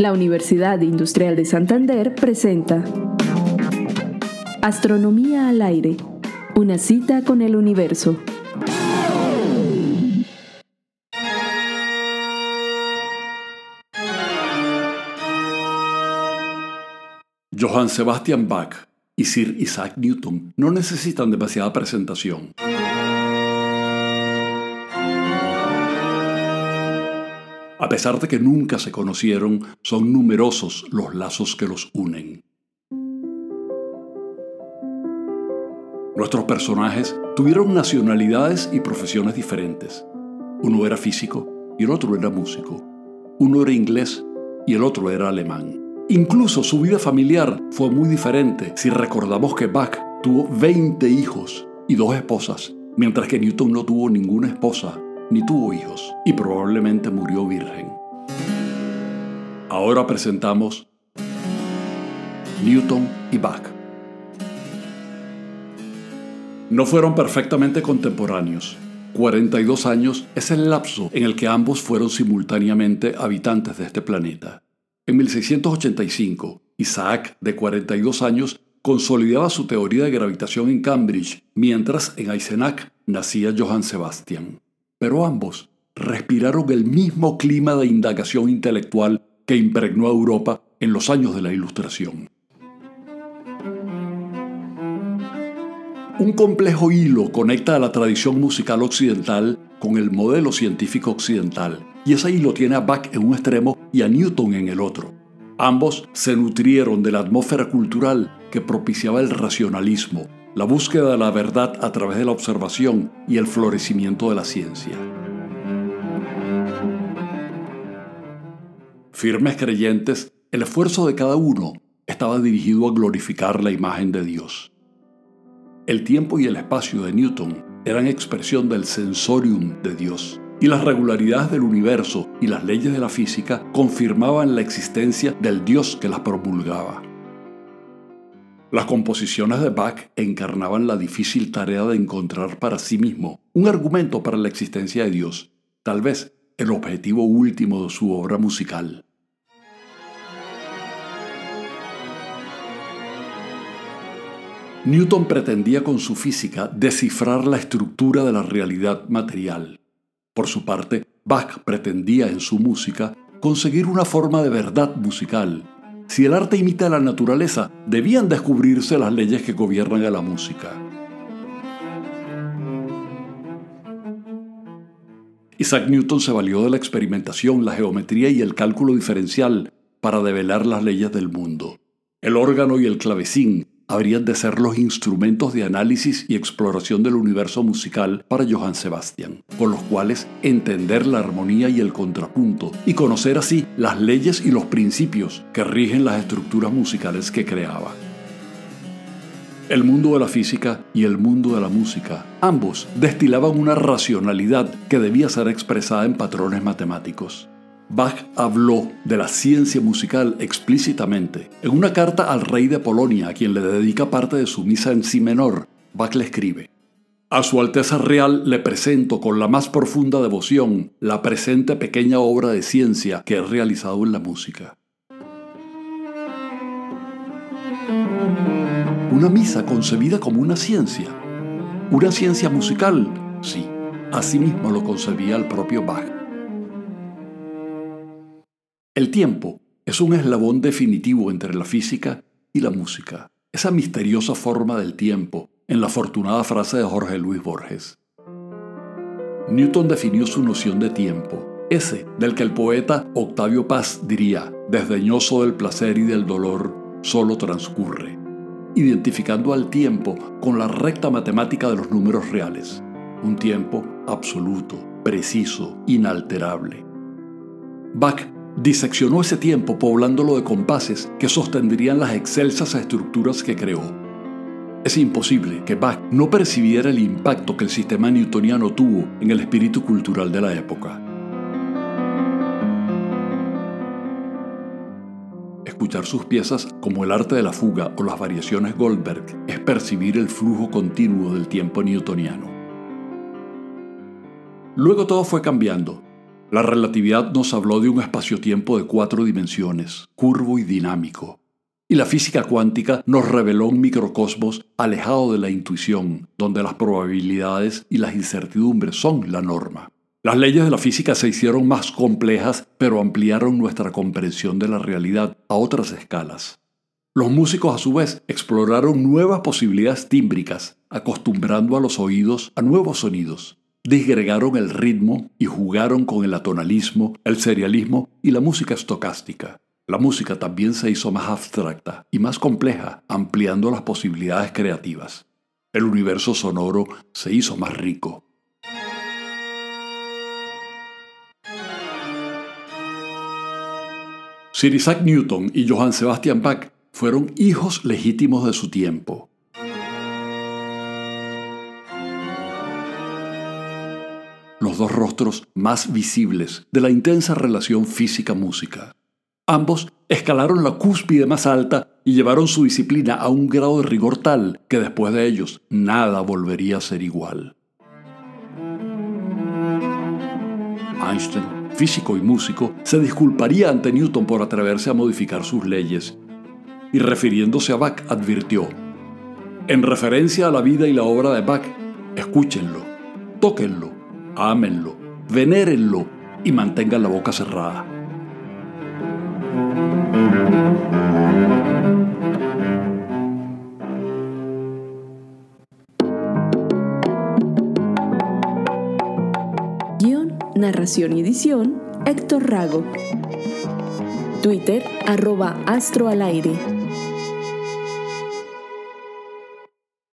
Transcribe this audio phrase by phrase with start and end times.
[0.00, 2.82] La Universidad Industrial de Santander presenta
[4.62, 5.98] Astronomía al aire,
[6.56, 8.16] una cita con el universo.
[17.54, 22.54] Johann Sebastian Bach y Sir Isaac Newton no necesitan demasiada presentación.
[27.80, 32.44] A pesar de que nunca se conocieron, son numerosos los lazos que los unen.
[36.14, 40.04] Nuestros personajes tuvieron nacionalidades y profesiones diferentes.
[40.62, 42.84] Uno era físico y el otro era músico.
[43.38, 44.22] Uno era inglés
[44.66, 45.80] y el otro era alemán.
[46.10, 51.94] Incluso su vida familiar fue muy diferente si recordamos que Bach tuvo 20 hijos y
[51.94, 57.46] dos esposas, mientras que Newton no tuvo ninguna esposa ni tuvo hijos y probablemente murió
[57.46, 57.92] virgen.
[59.68, 60.88] Ahora presentamos
[62.64, 63.62] Newton y Bach.
[66.68, 68.76] No fueron perfectamente contemporáneos.
[69.14, 74.62] 42 años es el lapso en el que ambos fueron simultáneamente habitantes de este planeta.
[75.06, 82.30] En 1685, Isaac, de 42 años, consolidaba su teoría de gravitación en Cambridge, mientras en
[82.30, 84.60] Eisenach nacía Johann Sebastian
[85.00, 91.08] pero ambos respiraron el mismo clima de indagación intelectual que impregnó a Europa en los
[91.08, 92.28] años de la Ilustración.
[96.18, 102.12] Un complejo hilo conecta a la tradición musical occidental con el modelo científico occidental, y
[102.12, 105.14] ese hilo tiene a Bach en un extremo y a Newton en el otro.
[105.56, 111.30] Ambos se nutrieron de la atmósfera cultural que propiciaba el racionalismo, la búsqueda de la
[111.30, 114.96] verdad a través de la observación y el florecimiento de la ciencia.
[119.12, 121.74] Firmes creyentes, el esfuerzo de cada uno
[122.06, 124.72] estaba dirigido a glorificar la imagen de Dios.
[125.86, 130.84] El tiempo y el espacio de Newton eran expresión del sensorium de Dios, y las
[130.84, 136.08] regularidades del universo y las leyes de la física confirmaban la existencia del Dios que
[136.08, 137.09] las promulgaba.
[138.72, 144.22] Las composiciones de Bach encarnaban la difícil tarea de encontrar para sí mismo un argumento
[144.22, 145.50] para la existencia de Dios,
[145.82, 149.04] tal vez el objetivo último de su obra musical.
[154.84, 159.80] Newton pretendía con su física descifrar la estructura de la realidad material.
[160.32, 165.64] Por su parte, Bach pretendía en su música conseguir una forma de verdad musical
[166.10, 170.20] si el arte imita a la naturaleza, debían descubrirse las leyes que gobiernan a la
[170.20, 170.72] música.
[175.56, 180.66] Isaac Newton se valió de la experimentación, la geometría y el cálculo diferencial para develar
[180.66, 181.76] las leyes del mundo.
[182.20, 187.16] El órgano y el clavecín habrían de ser los instrumentos de análisis y exploración del
[187.16, 192.94] universo musical para Johann Sebastian, con los cuales entender la armonía y el contrapunto y
[192.94, 197.92] conocer así las leyes y los principios que rigen las estructuras musicales que creaba.
[199.68, 204.68] El mundo de la física y el mundo de la música, ambos destilaban una racionalidad
[204.88, 207.48] que debía ser expresada en patrones matemáticos.
[207.92, 211.50] Bach habló de la ciencia musical explícitamente.
[211.62, 214.92] En una carta al rey de Polonia, a quien le dedica parte de su misa
[214.92, 216.70] en si menor, Bach le escribe,
[217.30, 222.50] A su Alteza Real le presento con la más profunda devoción la presente pequeña obra
[222.50, 224.76] de ciencia que he realizado en la música.
[229.10, 231.08] Una misa concebida como una ciencia.
[231.90, 233.12] Una ciencia musical,
[233.42, 233.66] sí,
[234.12, 236.09] así mismo lo concebía el propio Bach.
[239.00, 242.22] El tiempo es un eslabón definitivo entre la física
[242.52, 247.42] y la música, esa misteriosa forma del tiempo, en la afortunada frase de Jorge Luis
[247.42, 247.98] Borges.
[249.48, 255.44] Newton definió su noción de tiempo, ese del que el poeta Octavio Paz diría, desdeñoso
[255.44, 258.18] del placer y del dolor, solo transcurre,
[258.74, 262.82] identificando al tiempo con la recta matemática de los números reales,
[263.22, 266.84] un tiempo absoluto, preciso, inalterable.
[267.94, 273.82] Bach diseccionó ese tiempo poblándolo de compases que sostendrían las excelsas estructuras que creó.
[274.84, 279.40] Es imposible que Bach no percibiera el impacto que el sistema newtoniano tuvo en el
[279.40, 281.00] espíritu cultural de la época.
[285.66, 290.16] Escuchar sus piezas como el arte de la fuga o las variaciones Goldberg es percibir
[290.16, 292.50] el flujo continuo del tiempo newtoniano.
[294.76, 296.02] Luego todo fue cambiando
[296.50, 301.38] La relatividad nos habló de un espacio-tiempo de cuatro dimensiones, curvo y dinámico.
[301.88, 307.86] Y la física cuántica nos reveló un microcosmos alejado de la intuición, donde las probabilidades
[307.88, 309.92] y las incertidumbres son la norma.
[310.24, 314.80] Las leyes de la física se hicieron más complejas, pero ampliaron nuestra comprensión de la
[314.80, 316.58] realidad a otras escalas.
[317.14, 322.98] Los músicos a su vez exploraron nuevas posibilidades tímbricas, acostumbrando a los oídos a nuevos
[322.98, 323.59] sonidos.
[323.84, 329.60] Disgregaron el ritmo y jugaron con el atonalismo, el serialismo y la música estocástica.
[329.86, 335.26] La música también se hizo más abstracta y más compleja, ampliando las posibilidades creativas.
[335.72, 338.30] El universo sonoro se hizo más rico,
[344.60, 349.29] Sir Isaac Newton y Johann Sebastian Bach fueron hijos legítimos de su tiempo.
[354.80, 358.96] Dos rostros más visibles de la intensa relación física-música.
[359.46, 364.16] Ambos escalaron la cúspide más alta y llevaron su disciplina a un grado de rigor
[364.18, 367.54] tal que después de ellos nada volvería a ser igual.
[371.08, 376.18] Einstein físico y músico, se disculparía ante Newton por atreverse a modificar sus leyes.
[376.92, 378.68] Y refiriéndose a Bach, advirtió,
[379.66, 381.62] en referencia a la vida y la obra de Bach,
[382.16, 382.84] escúchenlo,
[383.40, 383.92] tóquenlo,
[384.36, 384.96] ámenlo,
[385.28, 386.06] venérenlo
[386.44, 387.84] y mantengan la boca cerrada.
[400.60, 402.84] Narración y edición, Héctor Rago.
[404.42, 406.79] Twitter, arroba Astro al aire.